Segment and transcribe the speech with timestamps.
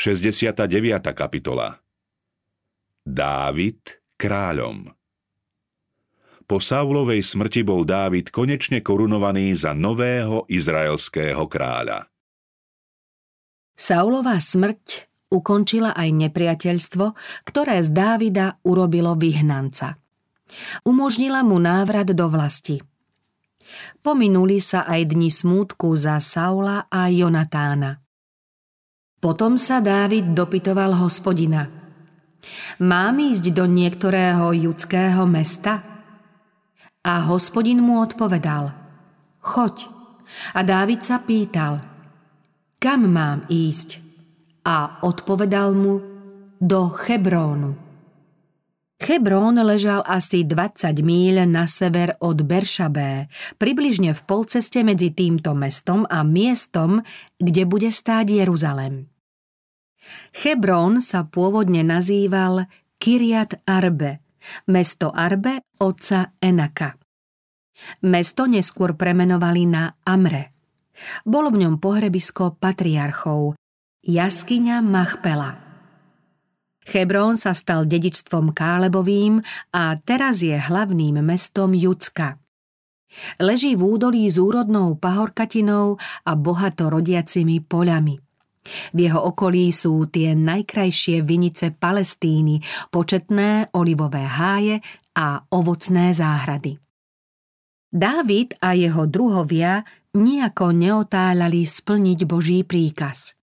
[0.00, 0.64] 69.
[1.12, 1.76] kapitola
[3.04, 4.88] Dávid kráľom
[6.48, 12.08] Po Saulovej smrti bol Dávid konečne korunovaný za nového izraelského kráľa.
[13.76, 17.04] Saulová smrť ukončila aj nepriateľstvo,
[17.44, 20.00] ktoré z Dávida urobilo vyhnanca.
[20.88, 22.80] Umožnila mu návrat do vlasti.
[24.00, 28.00] Pominuli sa aj dni smútku za Saula a Jonatána.
[29.20, 31.68] Potom sa Dávid dopytoval hospodina.
[32.80, 35.84] Mám ísť do niektorého judského mesta?
[37.04, 38.72] A hospodin mu odpovedal.
[39.44, 39.92] Choď.
[40.56, 41.84] A Dávid sa pýtal.
[42.80, 44.10] Kam mám ísť?
[44.64, 45.94] a odpovedal mu
[46.60, 47.89] do Hebrónu.
[49.00, 56.04] Hebrón ležal asi 20 míľ na sever od Beršabé, približne v polceste medzi týmto mestom
[56.04, 57.00] a miestom,
[57.40, 59.08] kde bude stáť Jeruzalem.
[60.44, 62.68] Hebrón sa pôvodne nazýval
[63.00, 64.20] Kiriat Arbe,
[64.68, 67.00] mesto Arbe otca Enaka.
[68.04, 70.52] Mesto neskôr premenovali na Amre.
[71.24, 73.56] Bolo v ňom pohrebisko patriarchov,
[74.04, 75.69] Jaskyňa Machpela
[76.90, 79.38] Hebrón sa stal dedičstvom Kálebovým
[79.70, 82.42] a teraz je hlavným mestom Judska.
[83.38, 88.18] Leží v údolí s úrodnou pahorkatinou a bohato rodiacimi poľami.
[88.94, 94.82] V jeho okolí sú tie najkrajšie vinice Palestíny, početné olivové háje
[95.16, 96.78] a ovocné záhrady.
[97.90, 99.82] Dávid a jeho druhovia
[100.14, 103.34] nejako neotáľali splniť Boží príkaz–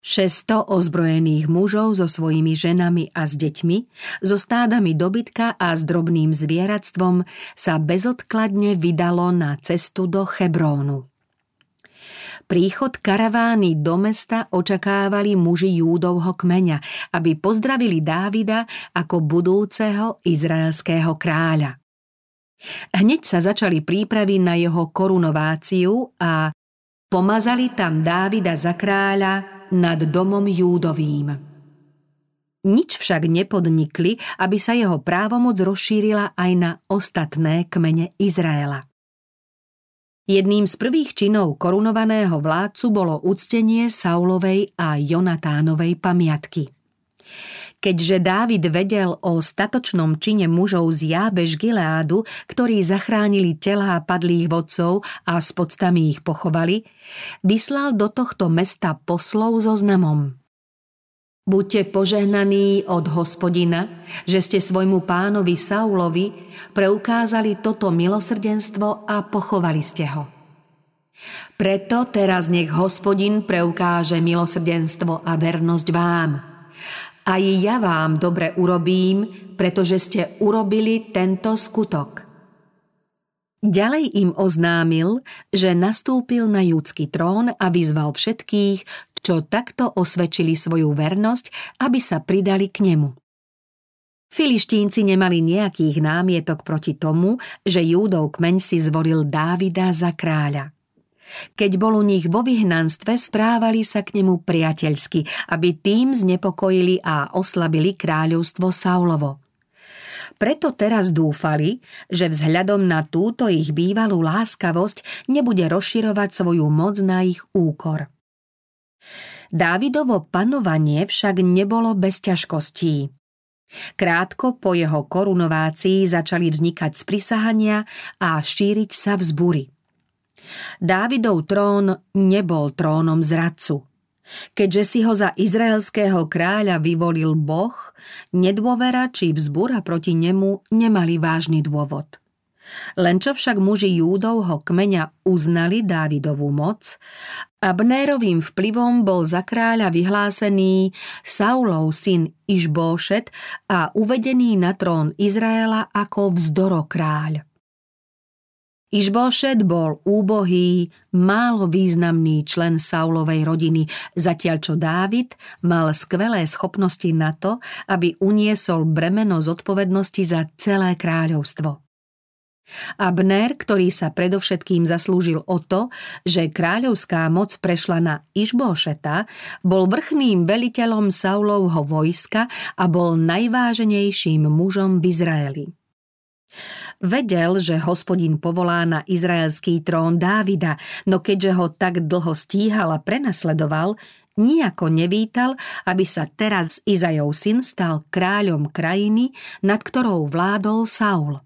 [0.00, 3.78] 600 ozbrojených mužov so svojimi ženami a s deťmi,
[4.24, 11.06] so stádami dobytka a s drobným zvieratstvom sa bezodkladne vydalo na cestu do Hebrónu.
[12.50, 16.82] Príchod karavány do mesta očakávali muži Júdovho kmeňa,
[17.14, 21.78] aby pozdravili Dávida ako budúceho izraelského kráľa.
[22.90, 26.50] Hneď sa začali prípravy na jeho korunováciu a
[27.10, 31.50] Pomazali tam Dávida za kráľa nad domom Júdovým.
[32.60, 38.84] Nič však nepodnikli, aby sa jeho právomoc rozšírila aj na ostatné kmene Izraela.
[40.30, 46.70] Jedným z prvých činov korunovaného vládcu bolo uctenie Saulovej a Jonatánovej pamiatky.
[47.80, 55.00] Keďže Dávid vedel o statočnom čine mužov z Jábež Gileádu, ktorí zachránili telá padlých vodcov
[55.24, 56.84] a s podstami ich pochovali,
[57.40, 60.36] vyslal do tohto mesta poslov so znamom.
[61.48, 63.88] Buďte požehnaní od hospodina,
[64.28, 66.36] že ste svojmu pánovi Saulovi
[66.76, 70.28] preukázali toto milosrdenstvo a pochovali ste ho.
[71.56, 76.30] Preto teraz nech hospodin preukáže milosrdenstvo a vernosť vám–
[77.30, 82.26] aj ja vám dobre urobím, pretože ste urobili tento skutok.
[83.60, 85.20] Ďalej im oznámil,
[85.52, 92.24] že nastúpil na júdsky trón a vyzval všetkých, čo takto osvedčili svoju vernosť, aby sa
[92.24, 93.12] pridali k nemu.
[94.30, 100.72] Filištínci nemali nejakých námietok proti tomu, že Júdov kmeň si zvolil Dávida za kráľa.
[101.54, 105.24] Keď bol u nich vo vyhnanstve, správali sa k nemu priateľsky,
[105.54, 109.40] aby tým znepokojili a oslabili kráľovstvo Saulovo.
[110.40, 117.20] Preto teraz dúfali, že vzhľadom na túto ich bývalú láskavosť nebude rozširovať svoju moc na
[117.20, 118.08] ich úkor.
[119.50, 123.10] Dávidovo panovanie však nebolo bez ťažkostí.
[123.98, 127.86] Krátko po jeho korunovácii začali vznikať sprisahania
[128.18, 129.70] a šíriť sa vzbury.
[130.80, 133.84] Dávidov trón nebol trónom zradcu.
[134.54, 137.74] Keďže si ho za izraelského kráľa vyvolil Boh,
[138.30, 142.20] nedôvera či vzbúra proti nemu nemali vážny dôvod.
[142.94, 147.02] Len čo však muži Júdovho kmeňa uznali Dávidovú moc,
[147.60, 153.28] Abnérovým vplyvom bol za kráľa vyhlásený Saulov syn Išbóšet
[153.68, 157.49] a uvedený na trón Izraela ako vzdorokráľ.
[158.90, 163.86] Išbošet bol úbohý, málo významný člen Saulovej rodiny,
[164.18, 171.78] zatiaľ čo Dávid mal skvelé schopnosti na to, aby uniesol bremeno zodpovednosti za celé kráľovstvo.
[172.98, 175.90] Abner, ktorý sa predovšetkým zaslúžil o to,
[176.26, 179.26] že kráľovská moc prešla na Išbošeta,
[179.62, 185.66] bol vrchným veliteľom Saulovho vojska a bol najváženejším mužom v Izraeli.
[186.98, 190.76] Vedel, že hospodin povolá na izraelský trón Dávida,
[191.06, 193.94] no keďže ho tak dlho stíhal a prenasledoval,
[194.34, 195.54] nijako nevítal,
[195.86, 201.38] aby sa teraz Izajov syn stal kráľom krajiny, nad ktorou vládol Saul.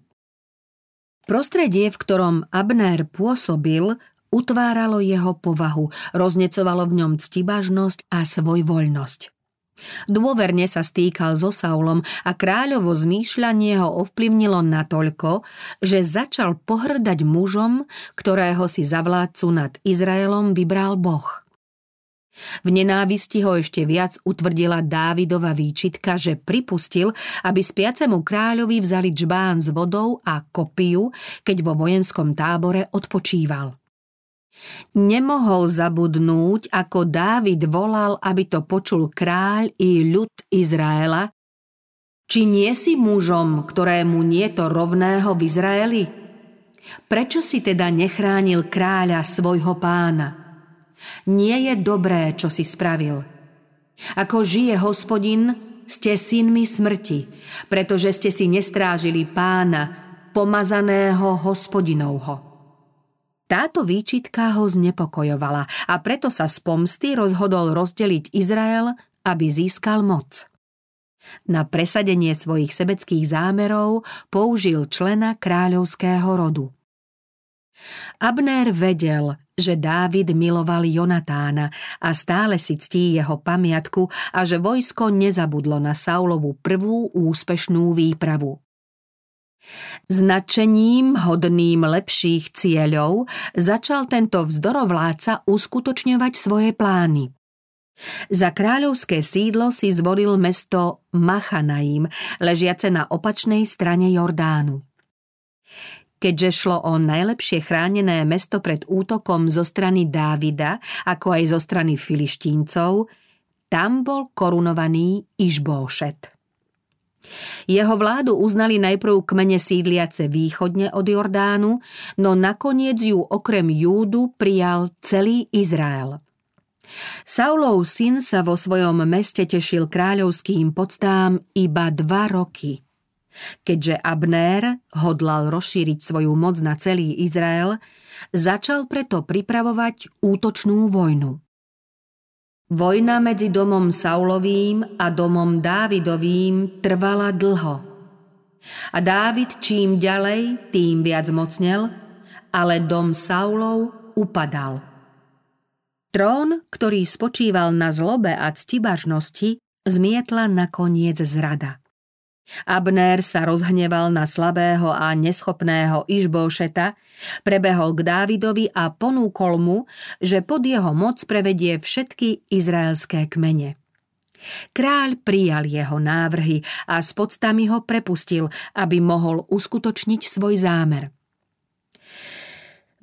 [1.25, 3.97] Prostredie, v ktorom Abner pôsobil,
[4.29, 9.34] utváralo jeho povahu, roznecovalo v ňom ctibažnosť a svojvoľnosť.
[10.07, 15.43] Dôverne sa stýkal so Saulom a kráľovo zmýšľanie ho ovplyvnilo natoľko,
[15.83, 17.83] že začal pohrdať mužom,
[18.15, 21.45] ktorého si za vládcu nad Izraelom vybral Boh.
[22.67, 27.15] V nenávisti ho ešte viac utvrdila Dávidova výčitka, že pripustil,
[27.47, 31.15] aby spiacemu kráľovi vzali čbán s vodou a kopiu,
[31.47, 33.84] keď vo vojenskom tábore odpočíval.
[34.95, 41.27] Nemohol zabudnúť, ako Dávid volal, aby to počul kráľ i ľud Izraela.
[42.25, 46.03] Či nie si mužom, ktorému nie to rovného v Izraeli?
[47.05, 50.45] Prečo si teda nechránil kráľa svojho pána?
[51.29, 53.21] Nie je dobré, čo si spravil.
[54.17, 55.53] Ako žije hospodin,
[55.85, 57.29] ste synmi smrti,
[57.69, 62.44] pretože ste si nestrážili pána, pomazaného hospodinovho.
[63.45, 70.49] Táto výčitka ho znepokojovala a preto sa z pomsty rozhodol rozdeliť Izrael, aby získal moc.
[71.45, 76.73] Na presadenie svojich sebeckých zámerov použil člena kráľovského rodu.
[78.17, 81.69] Abner vedel, že Dávid miloval Jonatána
[82.01, 88.64] a stále si ctí jeho pamiatku a že vojsko nezabudlo na Saulovu prvú úspešnú výpravu.
[90.05, 93.25] Značením hodným lepších cieľov
[93.57, 97.33] začal tento vzdorovláca uskutočňovať svoje plány.
[98.27, 102.11] Za kráľovské sídlo si zvolil mesto Machanaim,
[102.43, 104.83] ležiace na opačnej strane Jordánu.
[106.19, 111.95] Keďže šlo o najlepšie chránené mesto pred útokom zo strany Dávida, ako aj zo strany
[111.95, 113.07] filištíncov,
[113.71, 116.34] tam bol korunovaný Išbóšet.
[117.65, 121.81] Jeho vládu uznali najprv kmene sídliace východne od Jordánu,
[122.21, 126.21] no nakoniec ju okrem Júdu prijal celý Izrael.
[127.25, 132.85] Saulov syn sa vo svojom meste tešil kráľovským podstám iba dva roky.
[133.67, 137.81] Keďže Abnér hodlal rozšíriť svoju moc na celý Izrael,
[138.31, 141.44] začal preto pripravovať útočnú vojnu.
[142.65, 147.75] Vojna medzi domom Saulovým a domom Dávidovým trvala dlho.
[148.89, 151.93] A Dávid čím ďalej, tým viac mocnel,
[152.49, 154.81] ale dom Saulov upadal.
[156.09, 161.84] Trón, ktorý spočíval na zlobe a ctibažnosti, zmietla nakoniec zrada.
[162.69, 166.93] Abner sa rozhneval na slabého a neschopného Išbošeta,
[167.41, 169.77] prebehol k Dávidovi a ponúkol mu,
[170.21, 173.81] že pod jeho moc prevedie všetky izraelské kmene.
[174.77, 181.09] Kráľ prijal jeho návrhy a s podstami ho prepustil, aby mohol uskutočniť svoj zámer.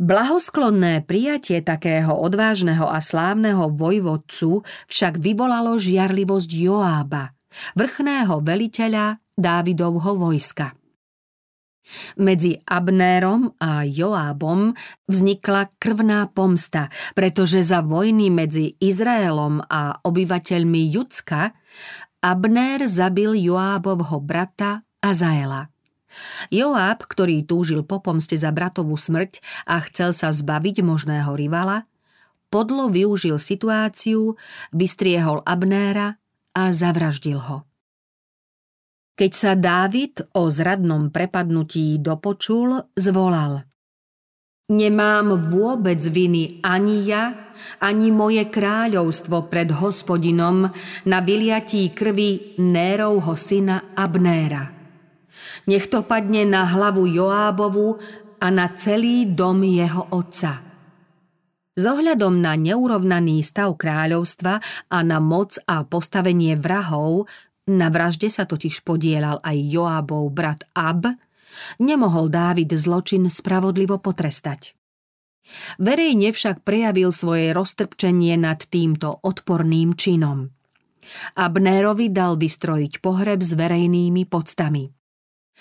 [0.03, 7.35] Blahosklonné prijatie takého odvážneho a slávneho vojvodcu však vyvolalo žiarlivosť Joába,
[7.79, 10.77] vrchného veliteľa Dávidovho vojska.
[12.15, 14.71] Medzi Abnérom a Joábom
[15.11, 16.87] vznikla krvná pomsta,
[17.19, 21.51] pretože za vojny medzi Izraelom a obyvateľmi Judska
[22.23, 25.75] Abnér zabil Joábovho brata Azaela.
[26.55, 31.89] Joáb, ktorý túžil po pomste za bratovú smrť a chcel sa zbaviť možného rivala,
[32.47, 34.39] podlo využil situáciu,
[34.71, 36.21] vystriehol Abnéra
[36.53, 37.72] a zavraždil ho.
[39.23, 43.63] Keď sa Dávid o zradnom prepadnutí dopočul, zvolal
[44.67, 50.67] Nemám vôbec viny ani ja, ani moje kráľovstvo pred hospodinom
[51.07, 54.75] na vyliatí krvi Nérovho syna Abnéra.
[55.71, 58.03] Nech to padne na hlavu Joábovu
[58.43, 60.67] a na celý dom jeho otca.
[61.79, 64.59] S ohľadom na neurovnaný stav kráľovstva
[64.91, 67.31] a na moc a postavenie vrahov
[67.71, 71.07] na vražde sa totiž podielal aj Joábov brat Ab,
[71.79, 74.75] nemohol Dávid zločin spravodlivo potrestať.
[75.79, 80.49] Verejne však prejavil svoje roztrpčenie nad týmto odporným činom.
[81.35, 84.87] Abnérovi dal vystrojiť pohreb s verejnými podstami.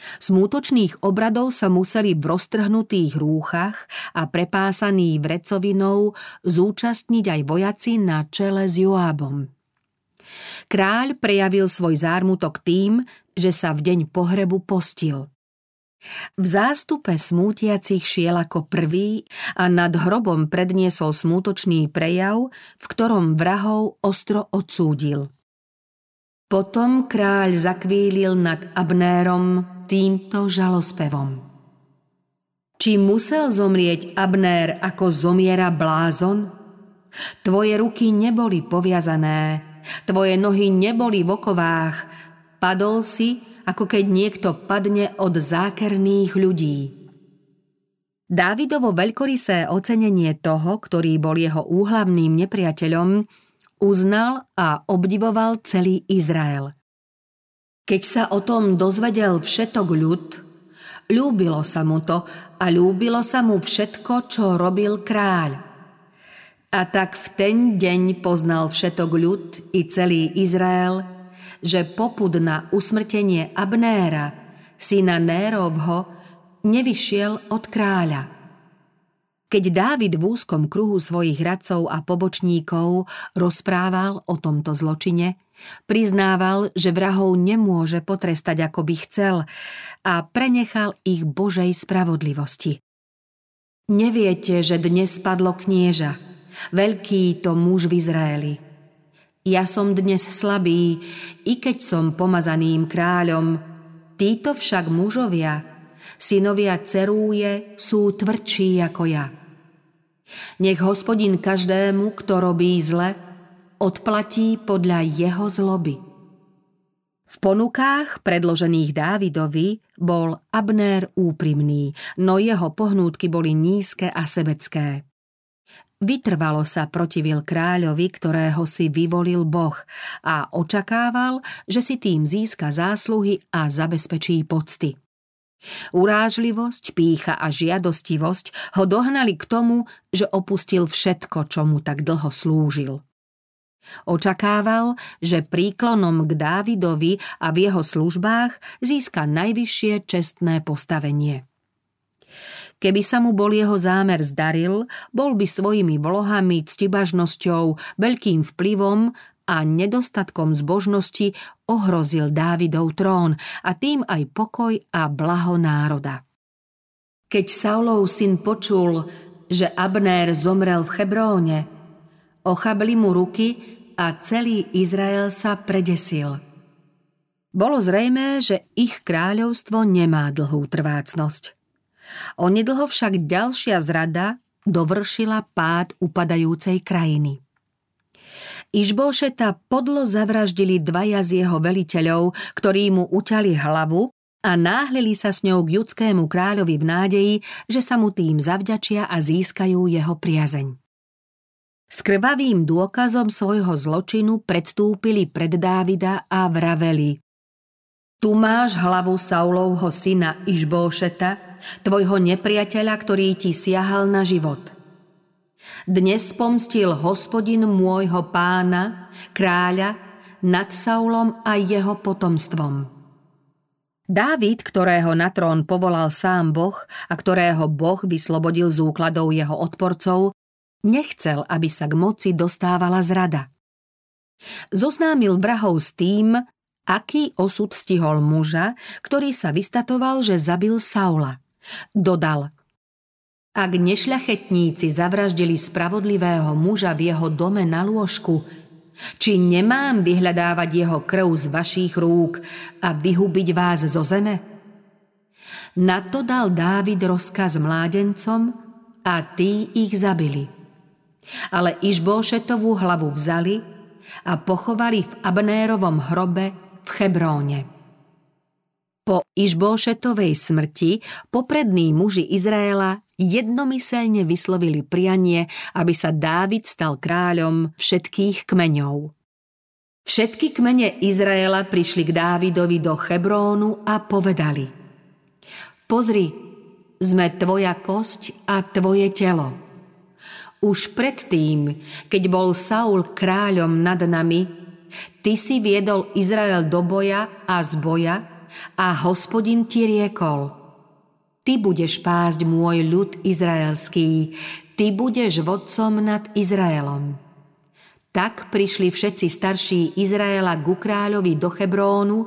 [0.01, 3.77] Smútočných obradov sa museli v roztrhnutých rúchach
[4.17, 9.60] a prepásaný vrecovinou zúčastniť aj vojaci na čele s Joábom.
[10.67, 13.03] Kráľ prejavil svoj zármutok tým,
[13.35, 15.31] že sa v deň pohrebu postil.
[16.33, 22.50] V zástupe smútiacich šiel ako prvý a nad hrobom predniesol smútočný prejav,
[22.81, 25.29] v ktorom vrahov ostro odsúdil.
[26.50, 31.39] Potom kráľ zakvílil nad Abnérom týmto žalospevom.
[32.81, 36.50] Či musel zomrieť Abnér ako zomiera blázon?
[37.45, 39.70] Tvoje ruky neboli poviazané,
[40.05, 41.97] tvoje nohy neboli v okovách,
[42.61, 46.79] padol si, ako keď niekto padne od zákerných ľudí.
[48.31, 53.27] Dávidovo veľkorysé ocenenie toho, ktorý bol jeho úhlavným nepriateľom,
[53.83, 56.71] uznal a obdivoval celý Izrael.
[57.83, 60.25] Keď sa o tom dozvedel všetok ľud,
[61.11, 62.23] ľúbilo sa mu to
[62.55, 65.70] a ľúbilo sa mu všetko, čo robil kráľ.
[66.71, 71.03] A tak v ten deň poznal všetok ľud i celý Izrael,
[71.59, 74.31] že popud na usmrtenie Abnéra,
[74.79, 76.07] syna Nérovho,
[76.63, 78.23] nevyšiel od kráľa.
[79.51, 83.03] Keď Dávid v úzkom kruhu svojich radcov a pobočníkov
[83.35, 85.35] rozprával o tomto zločine,
[85.91, 89.35] priznával, že vrahov nemôže potrestať, ako by chcel
[90.07, 92.79] a prenechal ich Božej spravodlivosti.
[93.91, 96.30] Neviete, že dnes padlo knieža,
[96.72, 98.53] veľký to muž v Izraeli–
[99.41, 101.01] ja som dnes slabý,
[101.50, 103.58] i keď som pomazaným kráľom.
[104.13, 105.65] Títo však mužovia,
[106.22, 109.34] synovia Cerúje, sú tvrdší ako ja.
[110.62, 113.17] Nech hospodin každému, kto robí zle,
[113.81, 115.98] odplatí podľa jeho zloby.
[117.25, 125.01] V ponukách predložených Dávidovi bol Abnér úprimný, no jeho pohnútky boli nízke a sebecké.
[126.01, 129.77] Vytrvalo sa protivil kráľovi, ktorého si vyvolil Boh
[130.25, 134.98] a očakával, že si tým získa zásluhy a zabezpečí pocty.
[135.93, 142.34] Urážlivosť, pícha a žiadostivosť ho dohnali k tomu, že opustil všetko, čo mu tak dlho
[142.34, 143.05] slúžil.
[144.10, 151.50] Očakával, že príklonom k Dávidovi a v jeho službách získa najvyššie čestné postavenie.
[152.81, 159.13] Keby sa mu bol jeho zámer zdaril, bol by svojimi vlohami, ctibažnosťou, veľkým vplyvom
[159.45, 161.38] a nedostatkom zbožnosti
[161.69, 166.25] ohrozil Dávidov trón a tým aj pokoj a blaho národa.
[167.29, 169.05] Keď Saulov syn počul,
[169.45, 171.59] že Abnér zomrel v Hebróne,
[172.41, 173.61] ochabli mu ruky
[173.93, 176.41] a celý Izrael sa predesil.
[177.53, 181.60] Bolo zrejmé, že ich kráľovstvo nemá dlhú trvácnosť.
[182.39, 187.41] Onedlho však ďalšia zrada dovršila pád upadajúcej krajiny.
[188.71, 195.43] Išbošeta podlo zavraždili dvaja z jeho veliteľov, ktorí mu uťali hlavu a náhlili sa s
[195.43, 197.35] ňou k judskému kráľovi v nádeji,
[197.67, 200.79] že sa mu tým zavďačia a získajú jeho priazeň.
[201.91, 207.19] S krvavým dôkazom svojho zločinu predstúpili pred Dávida a vraveli
[208.21, 214.61] Tu máš hlavu Saulovho syna Išbóšeta, tvojho nepriateľa, ktorý ti siahal na život.
[215.89, 219.97] Dnes pomstil hospodin môjho pána, kráľa,
[220.45, 222.85] nad Saulom a jeho potomstvom.
[224.05, 226.77] Dávid, ktorého na trón povolal sám Boh
[227.09, 230.37] a ktorého Boh vyslobodil z úkladov jeho odporcov,
[230.85, 233.49] nechcel, aby sa k moci dostávala zrada.
[234.69, 236.37] Zoznámil vrahov s tým,
[236.91, 241.39] aký osud stihol muža, ktorý sa vystatoval, že zabil Saula.
[241.95, 242.51] Dodal,
[243.55, 248.43] ak nešľachetníci zavraždili spravodlivého muža v jeho dome na lôžku,
[249.19, 252.43] či nemám vyhľadávať jeho krv z vašich rúk
[252.83, 254.39] a vyhubiť vás zo zeme?
[255.79, 258.51] Na to dal Dávid rozkaz mládencom
[259.03, 260.48] a tí ich zabili.
[261.51, 263.63] Ale Išbóšetovú hlavu vzali
[264.27, 267.59] a pochovali v Abnérovom hrobe v Hebróne.
[269.01, 271.01] Po Išbóšetovej smrti
[271.33, 279.09] poprední muži Izraela jednomyselne vyslovili prianie, aby sa Dávid stal kráľom všetkých kmeňov.
[280.05, 284.65] Všetky kmene Izraela prišli k Dávidovi do Hebrónu a povedali
[285.85, 286.29] Pozri,
[287.01, 289.50] sme tvoja kosť a tvoje telo.
[290.61, 291.73] Už predtým,
[292.05, 294.60] keď bol Saul kráľom nad nami,
[295.25, 298.15] ty si viedol Izrael do boja a z boja
[298.75, 300.51] a hospodin ti riekol,
[301.41, 304.36] ty budeš pásť môj ľud izraelský,
[304.75, 307.15] ty budeš vodcom nad Izraelom.
[308.12, 312.19] Tak prišli všetci starší Izraela ku kráľovi do Hebrónu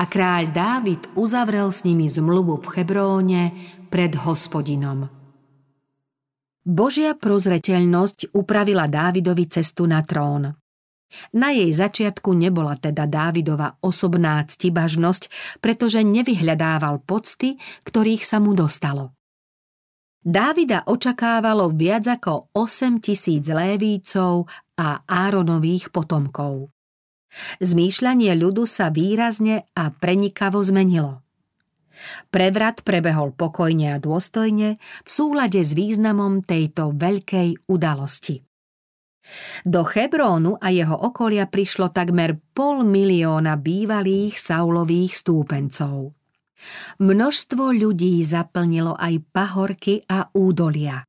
[0.00, 3.42] a kráľ Dávid uzavrel s nimi zmluvu v Hebróne
[3.92, 5.12] pred hospodinom.
[6.60, 10.59] Božia prozreteľnosť upravila Dávidovi cestu na trón.
[11.34, 15.22] Na jej začiatku nebola teda Dávidova osobná ctibažnosť,
[15.58, 19.14] pretože nevyhľadával pocty, ktorých sa mu dostalo.
[20.20, 24.44] Dávida očakávalo viac ako 8 tisíc lévícov
[24.76, 26.68] a Áronových potomkov.
[27.62, 31.24] Zmýšľanie ľudu sa výrazne a prenikavo zmenilo.
[32.28, 38.49] Prevrat prebehol pokojne a dôstojne v súlade s významom tejto veľkej udalosti.
[39.62, 46.14] Do Hebrónu a jeho okolia prišlo takmer pol milióna bývalých Saulových stúpencov.
[47.00, 51.04] Množstvo ľudí zaplnilo aj pahorky a údolia.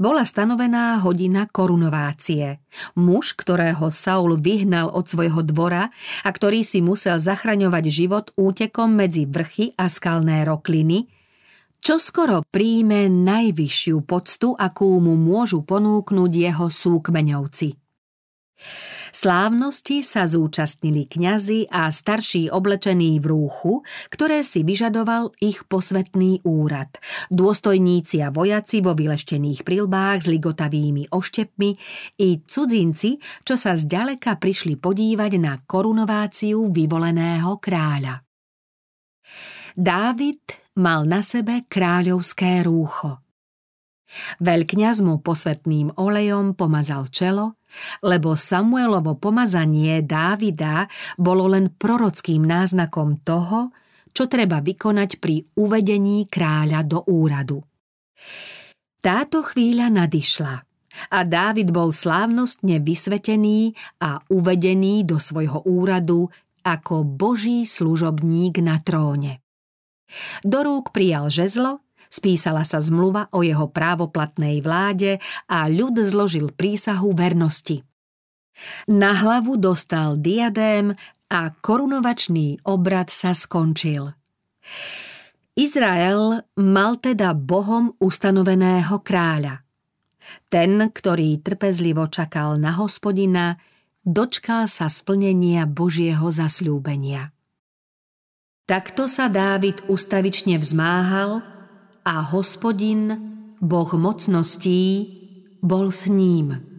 [0.00, 2.64] Bola stanovená hodina korunovácie.
[2.96, 5.92] Muž, ktorého Saul vyhnal od svojho dvora
[6.24, 11.12] a ktorý si musel zachraňovať život útekom medzi vrchy a skalné rokliny,
[11.80, 17.80] čo skoro príjme najvyššiu poctu, akú mu môžu ponúknuť jeho súkmeňovci.
[19.10, 26.94] Slávnosti sa zúčastnili kňazi a starší oblečení v rúchu, ktoré si vyžadoval ich posvetný úrad.
[27.32, 31.70] Dôstojníci a vojaci vo vyleštených prilbách s ligotavými oštepmi
[32.22, 38.22] i cudzinci, čo sa zďaleka prišli podívať na korunováciu vyvoleného kráľa.
[39.78, 40.40] Dávid
[40.78, 43.22] mal na sebe kráľovské rúcho.
[44.42, 47.60] Veľkňaz mu posvetným olejom pomazal čelo
[48.02, 53.70] lebo Samuelovo pomazanie Dávida bolo len prorockým náznakom toho,
[54.10, 57.62] čo treba vykonať pri uvedení kráľa do úradu.
[59.00, 60.54] Táto chvíľa nadišla
[61.14, 63.72] a Dávid bol slávnostne vysvetený
[64.02, 66.28] a uvedený do svojho úradu
[66.60, 69.40] ako boží služobník na tróne.
[70.42, 77.14] Do rúk prijal žezlo Spísala sa zmluva o jeho právoplatnej vláde a ľud zložil prísahu
[77.14, 77.86] vernosti.
[78.90, 80.90] Na hlavu dostal diadém
[81.30, 84.10] a korunovačný obrad sa skončil.
[85.54, 89.62] Izrael mal teda Bohom ustanoveného kráľa.
[90.50, 93.54] Ten, ktorý trpezlivo čakal na hospodina,
[94.02, 97.30] dočkal sa splnenia Božieho zasľúbenia.
[98.70, 101.42] Takto sa Dávid ustavične vzmáhal
[102.06, 103.18] a hospodin,
[103.58, 105.10] boh mocností,
[105.58, 106.69] bol s ním.